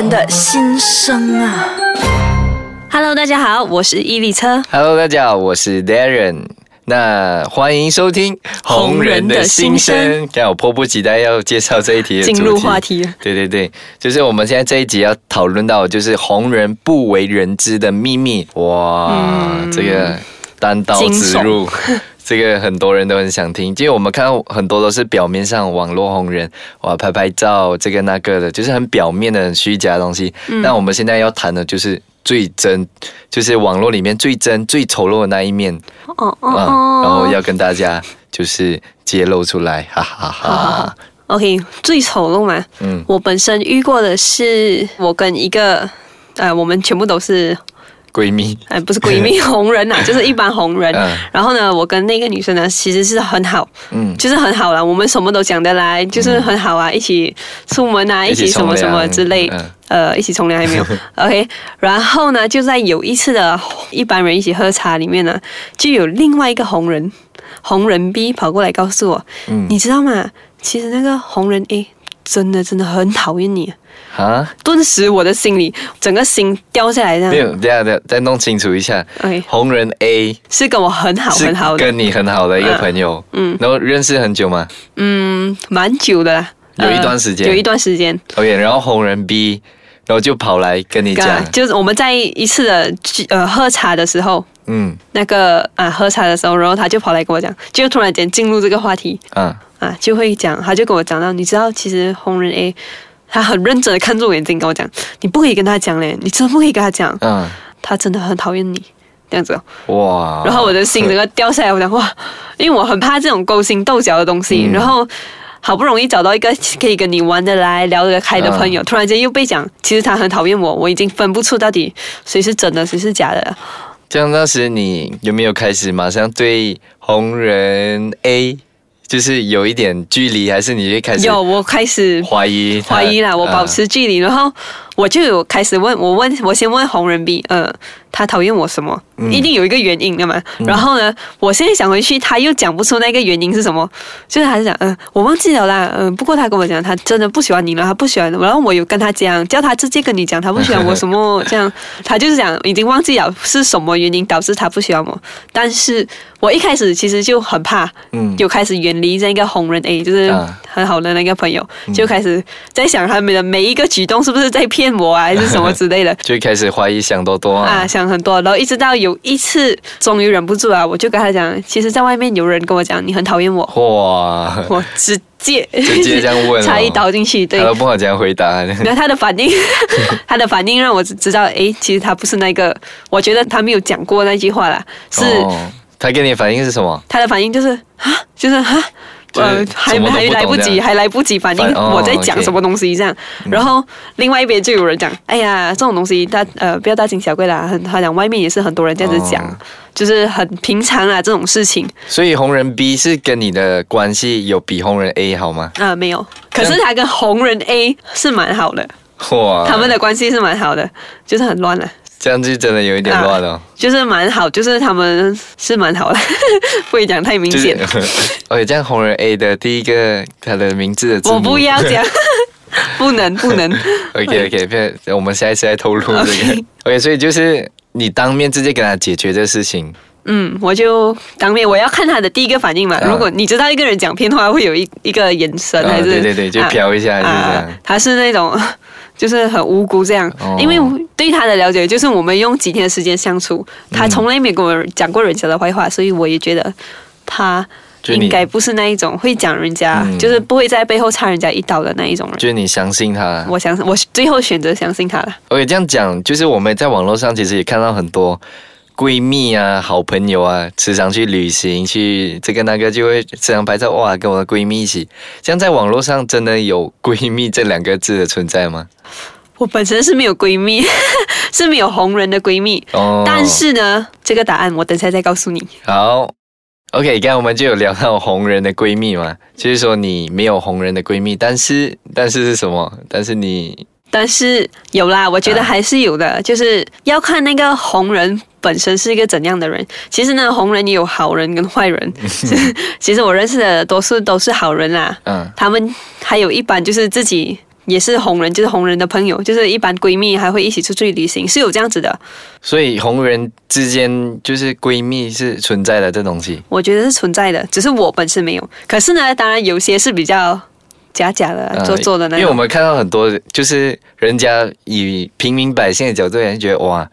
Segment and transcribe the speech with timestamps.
[0.00, 1.76] 人的心声啊
[2.90, 4.62] ！Hello，大家好，我是伊利车。
[4.70, 6.46] Hello，大家好，我是 Darren。
[6.86, 8.34] 那欢迎收听
[8.64, 10.26] 《红人的心声》。
[10.32, 13.14] 看我迫不及待要介绍这一题进入话题了。
[13.20, 18.48] 对对对，就是我们现在这一集要讨论到，就是红人不为人知的秘密。
[18.54, 20.16] 哇，嗯这个
[20.58, 21.68] 单刀直入。
[22.30, 26.48] 这个很多人都很想听，因为我们看到很多都是表面上网络红人，
[26.82, 30.32] 哇，拍拍照，这个那个的，就是很表面的、很虚假的东西。
[30.46, 32.86] 嗯那我们现在要谈的就是最真，
[33.28, 35.76] 就是网络里面最真、最丑陋的那一面。
[36.06, 40.94] 哦哦然后要跟大家就是揭露出来，哈哈哈。
[41.26, 45.90] OK，最丑陋嘛，嗯我本身遇过的是我跟一个
[46.36, 47.58] 呃，我们全部都是
[48.12, 50.92] 闺蜜，呃，不是闺蜜红人呐、 就是一般红人。
[50.94, 57.34] 嗯然后呢，我跟那个女生呢，其实是很好，嗯，就是很好啦，我们什么都讲得来，就是很好啊，一起
[57.66, 61.48] 出门啊，一起什么什么之类，嗯呃，一起冲凉还没有， OK。
[61.78, 63.58] 然后呢，就在有一次的
[63.90, 65.40] 一般人一起喝茶里面呢，
[65.76, 67.10] 就有另外一个红人，
[67.62, 70.30] 红人 B 跑过来告诉我，嗯你知道吗？
[70.60, 71.86] 其实那个红人 A
[72.24, 73.66] 真的真的很讨厌你。
[73.66, 73.74] 啊，
[74.64, 77.32] 顿时我的心里整个心掉下来，这样。
[77.32, 79.04] 没有，等一下等下再弄清楚一下。
[79.46, 84.66] 红人 A 是跟我很好很好的，跟你很好的一个朋友，嗯然后认识很久吗？
[84.96, 87.46] 嗯，蛮久的啦，有一段时间。
[87.46, 89.62] 呃有一段时间，？OK，然后红人 B，
[90.06, 94.96] 然后就跑来跟你啊讲，就是我们在一次的聚呃喝茶的时候，嗯。
[95.12, 99.18] 那个啊喝茶的时候，然后他就跑来跟我讲，就突然间进入这个话题。
[99.30, 102.74] 啊，啊，就会讲，他就跟我讲到，你知道其实红人 A。
[103.30, 104.88] 他很认真的看着我眼睛跟我讲
[105.22, 107.46] ：“你不可以跟他讲嘞，你真不可以跟他讲，嗯，
[107.80, 108.82] 他真的很讨厌你。”
[109.30, 109.54] 这样子。
[109.86, 112.12] 哦，哇，然后我的心整个掉下来，我讲哇，
[112.58, 114.72] 因为我很怕这种勾心斗角的东西，嗯。
[114.72, 115.06] 然后
[115.60, 121.94] 好不容易找到一个可以跟你玩得来、聊得开的朋友，突然间又被讲，其实他很讨厌我，我已经分不出到底
[122.24, 123.40] 谁是真的，谁是假的。
[123.42, 123.56] 了。
[124.08, 128.58] 这样那时你有没有开始马上对红人 A
[129.10, 134.52] 就是有一点距离，还是你就开始有，我开始怀疑怀疑啦，我保持距离，然后
[135.00, 137.72] 我就有开始问，我问我先问红人 B，呃，
[138.12, 139.02] 他讨厌我什么？
[139.16, 139.32] 嗯。
[139.32, 140.40] 一定有一个原因的嘛。
[140.58, 143.88] 然后呢，我现在想回去，他又讲不出那个原因是什么，
[144.28, 151.72] 就是还是讲，嗯、我忘记了啦，嗯、不过他跟我讲，他真的不喜欢你了，他不喜欢，然后我有跟他讲，叫他直接跟你讲，他不喜欢我什么 这样，
[152.04, 155.18] 他就是讲已经忘记了是什么原因导致他不喜欢我，
[155.52, 156.06] 但是
[156.40, 158.36] 我一开始其实就很怕，嗯。
[158.36, 160.58] 就开始远离这个红人 A，就是啊。
[160.72, 162.40] 很好的那个朋友，就开始
[162.72, 166.14] 在想他们的每一个举动是不是在骗我啊，还是什么之类的。
[166.22, 177.66] 就开始怀疑想多多啊啊，想很多，然后一直到有一次，终于忍不住啊，我就跟他讲，其实，在外面有人跟我讲你很讨厌我，哇， 我直接直接这样问哦插一刀进去，对他。
[177.66, 178.62] 都不好这样回答。
[178.64, 179.50] 然后他的反应，
[180.26, 182.74] 他的反应让我知道，诶，其实他不是那个，
[183.08, 185.70] 我觉得他没有讲过那句话啦，是、哦
[186.02, 186.98] 他给你的反应是什么？
[187.06, 187.68] 他的反应就是
[187.98, 188.82] 啊，就是哈。
[189.32, 193.14] 就是呃，还还来不及，还来不及反应反哦我在讲什么东西这样。
[193.48, 193.82] 然后
[194.16, 197.66] 另外一边就有人讲，哎呀，这种东西大呃不要大惊小怪啦。
[197.66, 199.56] 很他讲外面也是很多人这样子讲，哦
[199.94, 205.72] 就是很平常啊这种事情所以红人 B 是跟你的关系有比红人 A 好吗？
[205.78, 206.24] 啊、没有。
[206.52, 208.88] 可是他跟红人 A 是蛮好的，
[209.30, 210.88] 哇，他们的关系是蛮好的，
[211.26, 211.90] 就是很乱了。
[212.20, 213.58] 这样就真的有一点乱哦。
[213.74, 216.18] 就是蛮好，就是他们是蛮好的，
[216.90, 217.78] 不会讲太明就是显。
[218.48, 222.04] OK，这样红人 A 的第一个他的名字的字我不要讲，
[222.98, 223.72] 不 能不能。
[224.12, 226.64] OK OK，我们下一次再透露这个 OK。
[226.84, 229.90] OK，所以就是你当面直接跟他解决这事情。
[230.26, 232.96] 嗯，我就当面我要看他的第一个反应嘛。
[232.96, 238.54] 啊如果你知道一个人讲骗话，会有一一个眼神啊还是、对对对就瞟一下就是这样啊他是那种
[239.20, 240.78] 就是很无辜这样，哦因为
[241.14, 246.72] 对他的了解就是我们用几天的时间相处，他从来没跟我讲过人家的坏话，所以我也觉得
[247.26, 247.66] 他
[248.08, 252.38] 应该不是那一种会讲人家，嗯就是不会在背后插人家一刀的那一种人。
[252.38, 253.44] 就是你相信他。
[253.46, 255.36] 我相信，我最后选择相信他了。
[255.48, 258.40] OK，这样讲就是我们在网络上其实也看到很多
[259.00, 265.08] 闺蜜啊、好朋友啊，时常去旅行，去这个那个，就会时常拍照，哇，跟我的闺蜜一起。
[265.40, 268.86] 这样在网络上真的有“闺蜜”这两个字的存在吗？
[269.56, 270.84] 我本身是没有闺蜜，
[271.50, 275.66] 是没有红人的闺蜜，哦，但是呢，这个答案我等下再告诉你。
[275.86, 276.30] 好
[276.92, 282.92] ，OK，刚才我们就有聊到红人的闺蜜嘛，就是说你没有红人的闺蜜，但是但是是什么？
[283.08, 289.84] 但是你但是有啦，我觉得啊还是有的，就是要看那个红人本身是一个怎样的人。
[290.08, 292.12] 其实呢，红人也有好人跟坏人。
[292.98, 302.16] 其实我认识的多数都是好人啦，嗯他们还有一般就是自己也是红人，就是红人的朋友，就是一般闺蜜还会一起出去旅行，是有这样子的。
[302.62, 306.62] 所以红人之间就是闺蜜是存在的这东西。
[306.68, 308.70] 我觉得是存在的，只是我本身没有。
[308.86, 310.60] 可是呢，当然有些是比较
[311.12, 312.40] 假假的、嗯做作的那种。
[312.40, 317.10] 因为我们看到很多，就是人家以平民百姓的角度人觉得，哇，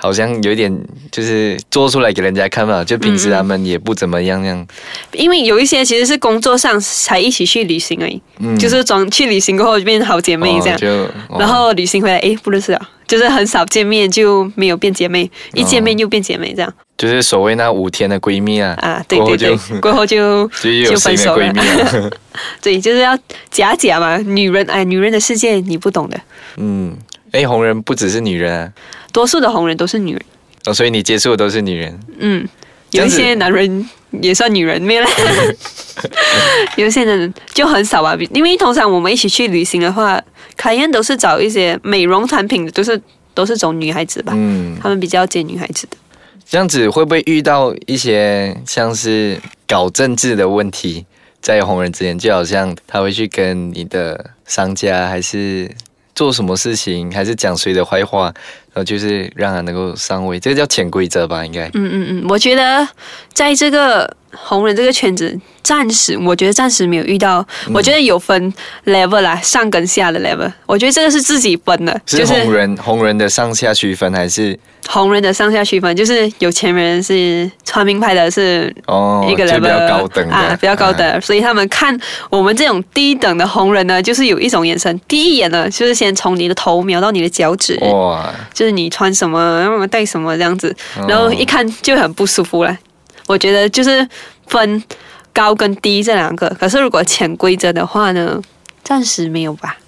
[0.00, 0.74] 好像有点
[1.10, 4.66] 就是做出来给人家看嘛，就平时他们也不怎么样那样。
[5.12, 8.58] 因为有一些其实是工作上才一起去旅行而已，嗯。
[8.58, 10.76] 就是装去旅行过后就变成好姐妹这样。
[10.76, 10.88] 哦就
[11.34, 11.38] 哦。
[11.38, 22.10] 然后旅行回来，哎，不认识了，就是很少见面就没有变姐妹，一见面又变姐妹这样、就是所谓那五天的闺蜜啊，啊，对对对就，过后就就 有新的闺蜜啊。
[22.62, 23.18] 对，就是要
[23.50, 26.20] 假假嘛，女人哎，女人的世界你不懂的，
[26.56, 26.96] 嗯，
[27.32, 28.72] 哎，红人不只是女人啊，
[29.12, 30.22] 多数的红人都是女人，
[30.66, 32.00] 哦，所以你接触的都是女人。
[32.18, 32.48] 嗯，
[32.90, 33.88] 有一些男人
[34.20, 35.10] 也算女人，没有啦。
[36.76, 40.20] 有一些人就很少吧，因为通常我们一起去旅行的话，
[40.56, 43.00] 凯宴都是找一些美容产品的，都是
[43.34, 45.96] 都是走女孩子吧，嗯，他们比较接女孩子的。
[46.48, 49.38] 这样子会不会遇到一些像是
[49.68, 51.06] 搞政治的问题，
[51.40, 55.70] 在红人之间，就好像他会去跟你的商家，还是
[56.20, 58.30] 做什么事情，还是讲谁的坏话，
[58.72, 61.66] 然后就是让他能够上位，这个叫潜规则吧，应该。
[61.68, 62.86] 嗯嗯嗯，我觉得
[63.32, 67.44] 在这个红人这个圈子，暂时我觉得暂时没有遇到，
[67.74, 68.52] 我觉得有分
[68.86, 74.58] level 啦，上跟下的 level，我觉得这个是自己分的，是就是红人红人的上下区分，还是？
[74.88, 81.96] 红人的上下区分，就是有钱人是穿名牌的是哦，一个就 level 比较高等的，啊，比较高等，啊所以他们看
[82.30, 90.68] 我们这种低等的红人呢，就是有一种眼神，第一眼呢，就是先从你的头瞄到你的脚趾，哇，就是你穿什么，然后带什么这样子，
[90.98, 92.78] 哦然后一看就很不舒服了。
[93.26, 94.06] 我觉得就是
[94.48, 94.84] 分
[95.32, 98.38] 高跟低这两个，可是如果潜规则的话呢，
[98.84, 99.78] 暂时没有吧，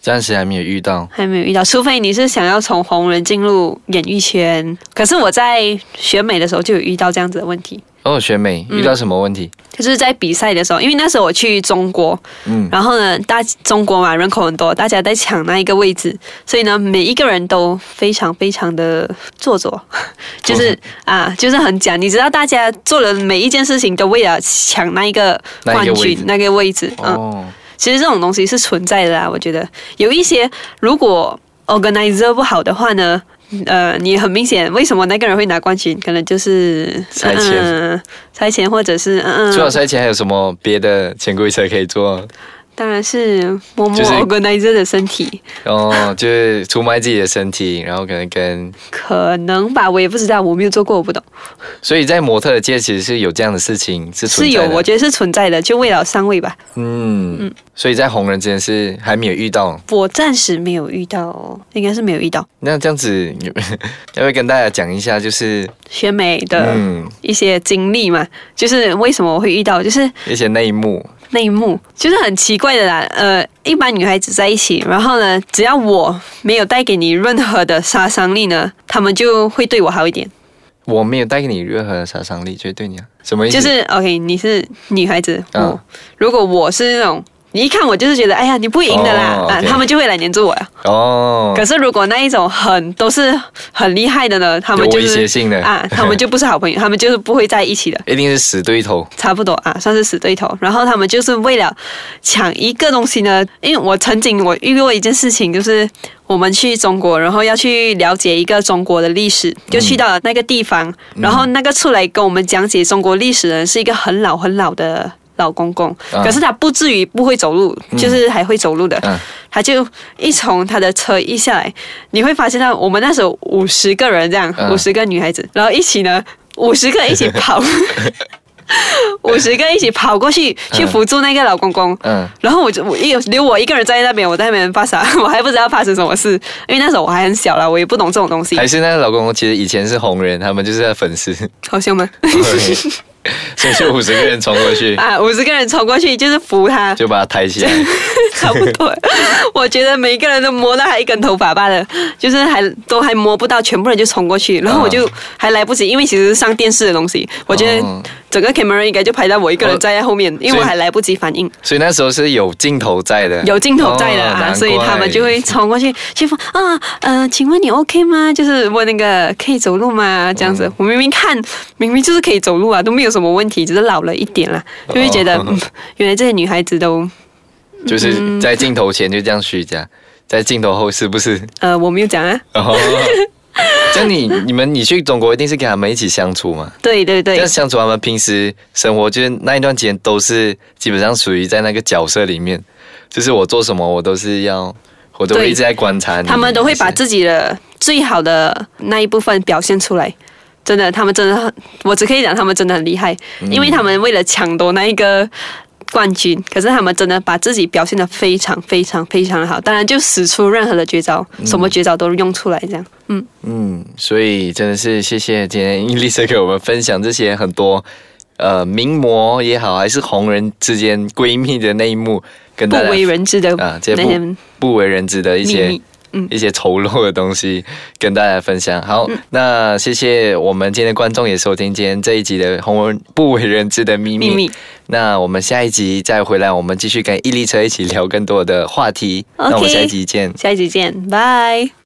[0.00, 1.08] 暂时还没有遇到。
[1.12, 4.76] 还没有遇到，除非你是想要从红人进入演艺圈。
[4.92, 7.80] 可是我在选美的时候就有遇到这样子的问题。
[8.06, 9.50] 哦，学妹遇到什么问题？
[9.76, 16.16] 就是在比赛的时候，因为那时候我去中国，嗯，然后呢，大中国嘛人口很多，大家在抢那一个位置，
[16.46, 19.78] 所以呢，每一个人都非常非常的做作，
[20.44, 21.96] 就是啊，就是很假。
[21.96, 27.44] 你知道，大家做的每一件事情都为了抢那一个冠军那个位置，嗯，哦，
[27.76, 29.28] 其实这种东西是存在的啊。
[29.28, 30.48] 我觉得有一些
[30.78, 33.20] 如果 organizer 不好的话呢。
[33.66, 35.98] 呃，你很明显，为什么那个人会拿冠军？
[36.00, 38.02] 可能就是塞钱嗯，
[38.32, 42.26] 塞钱，或者是嗯，除了赛前还有什么别的潜规则可以做？
[42.76, 51.22] 当然是摸摸就是 organizer 的身体，哦，就是出卖自己的身体，然后可能跟，可能吧，我也不知道，我没有做过，我不懂。
[51.80, 56.54] 所以在模特的界其实是有这样的事情是存是有，我觉得是存在的，就为了上位吧。
[56.74, 59.78] 嗯所以在红人之间是还没有遇到。
[59.90, 63.52] 我暂时没有遇到，应该是没有遇到那这样子，要
[64.14, 65.18] 不要跟大家讲一下？
[65.18, 71.04] 就是选美的嗯，一些经历嘛，就是为什么我会遇到，就是一些内幕。
[71.30, 73.00] 那一幕，就是很奇怪的啦。
[73.10, 80.30] 呃，一般女孩子在一起，然后呢，只要我没有带给你任何的杀伤力呢，他们就会对我好一点。
[80.84, 83.60] 我没有带给你任何的杀伤力，就对你啊，什么意思？
[83.60, 85.80] 就是 OK，你是女孩子，嗯我
[86.16, 87.24] 如果我是那种。
[87.56, 90.68] 你一看我就是觉得，哎呀，你不赢的啦，哦啊他们就会来黏住我呀。
[90.84, 93.34] 哦，可是如果那一种很都是
[93.72, 99.08] 很厉害的呢，他们就是胁性的啊，他们就不是好朋友， 他们就是不会在一起的，一定是死对头。
[99.16, 100.46] 差不多啊，算是死对头。
[100.60, 101.74] 然后他们就是为了
[102.20, 105.88] 抢一个东西呢，因为我曾经我遇过一件事情，就是
[106.26, 115.10] 我们去中国，然后要去了解一个中国的历史，就去到了那个地方，然后那个出来跟我们讲解中国历史的人是一个很老很老的。
[115.36, 116.22] 老公公，啊。
[116.24, 118.98] 可是他不至于不会走路，就是还会走路的。
[119.02, 119.18] 嗯。
[119.50, 119.86] 他就
[120.18, 121.72] 一从他的车一下来，
[122.10, 124.72] 你会发现到我们那时候五十个人这样，嗯。
[124.72, 126.22] 五十个女孩子，然后一起呢，
[126.56, 127.62] 五十个一起跑，
[129.22, 131.96] 五十个一起跑过去去扶住那个老公公。
[132.02, 136.32] 嗯，然后我就我一留我一个人在那边，我在那边发傻， 我还不知道发生什么事，
[136.68, 138.56] 因为那时候我还很小啦，我也不懂这种东西。
[138.56, 138.66] 还。
[138.66, 141.34] 是那个老公公其实以前是红人，他们就是他的粉丝，
[141.68, 142.06] 好凶吗？
[143.56, 147.70] 所以就五十个人冲过去，啊，五十个人冲过去就是扶他，就把他抬起来。
[148.40, 148.94] 差不多。
[149.54, 151.86] 我觉得每一个人都摸到他一根头发罢了，
[152.18, 161.50] 就是还都还摸不到，全部人就冲过去，然后我就还来不及，因为其实是上电视的东西，我觉得哦整个 camera 应该就拍到我一个人站在后面，因为我还来不及反应。
[161.62, 168.32] 所以那时候是有镜头在的，有镜头在的啊，所以他们就会冲过去去问啊，呃，请问你 OK 吗？
[168.32, 170.34] 就是问那个可以走路吗？
[170.36, 171.40] 这样子，我明明看
[171.78, 175.58] 明明就是可以走路啊，都没有什么问题，只是老了一点啦，就会觉得、哦嗯，
[175.96, 177.08] 原来这些女孩子都
[177.88, 179.88] 就是在镜头前就这样虚假，
[180.26, 181.40] 在镜头后是不是？
[181.60, 182.40] 呃，我没有讲啊。
[182.54, 182.76] 哦，
[183.94, 186.70] 这样你你们你去中国一定是跟他们一起相处嘛？
[186.82, 192.62] 对对对这样，相处，他们平时生活就是那一段时间都是基本上属于在那个角色里面，
[193.08, 194.74] 就是我做什么我都是要，
[195.16, 196.28] 我都会一直在观察你。
[196.28, 200.12] 他们都会把自己的最好的那一部分表现出来。
[200.64, 203.16] 真的，他们真的很，我只可以讲他们真的很厉害，
[203.52, 205.24] 因为他们为了抢夺那一个
[205.96, 212.84] 冠军，可是他们真的把自己表现的非常非常非常的好，当然就使出任何的绝招，什么绝招都用出来，这样。
[213.08, 217.82] 嗯，嗯，所以真的是谢谢今天伊丽莎给我们分享这些很多
[218.36, 222.22] 呃名模也好，还是红人之间闺蜜的那一幕，
[222.54, 225.80] 跟不为人知的啊这些不不为人知的一些
[226.30, 227.64] 一些丑陋的东西
[227.98, 228.80] 跟大家分享。
[228.82, 234.30] 好，那谢谢我们今天的观众也收听今天这一集的红人不为人知的秘密。
[234.30, 234.50] 秘密。
[234.88, 239.26] 那我们下一集再回来，我们继续跟伊丽车一起聊更多的话题。
[239.36, 240.32] 那我们下一集见。
[240.36, 241.76] 下一集见，拜。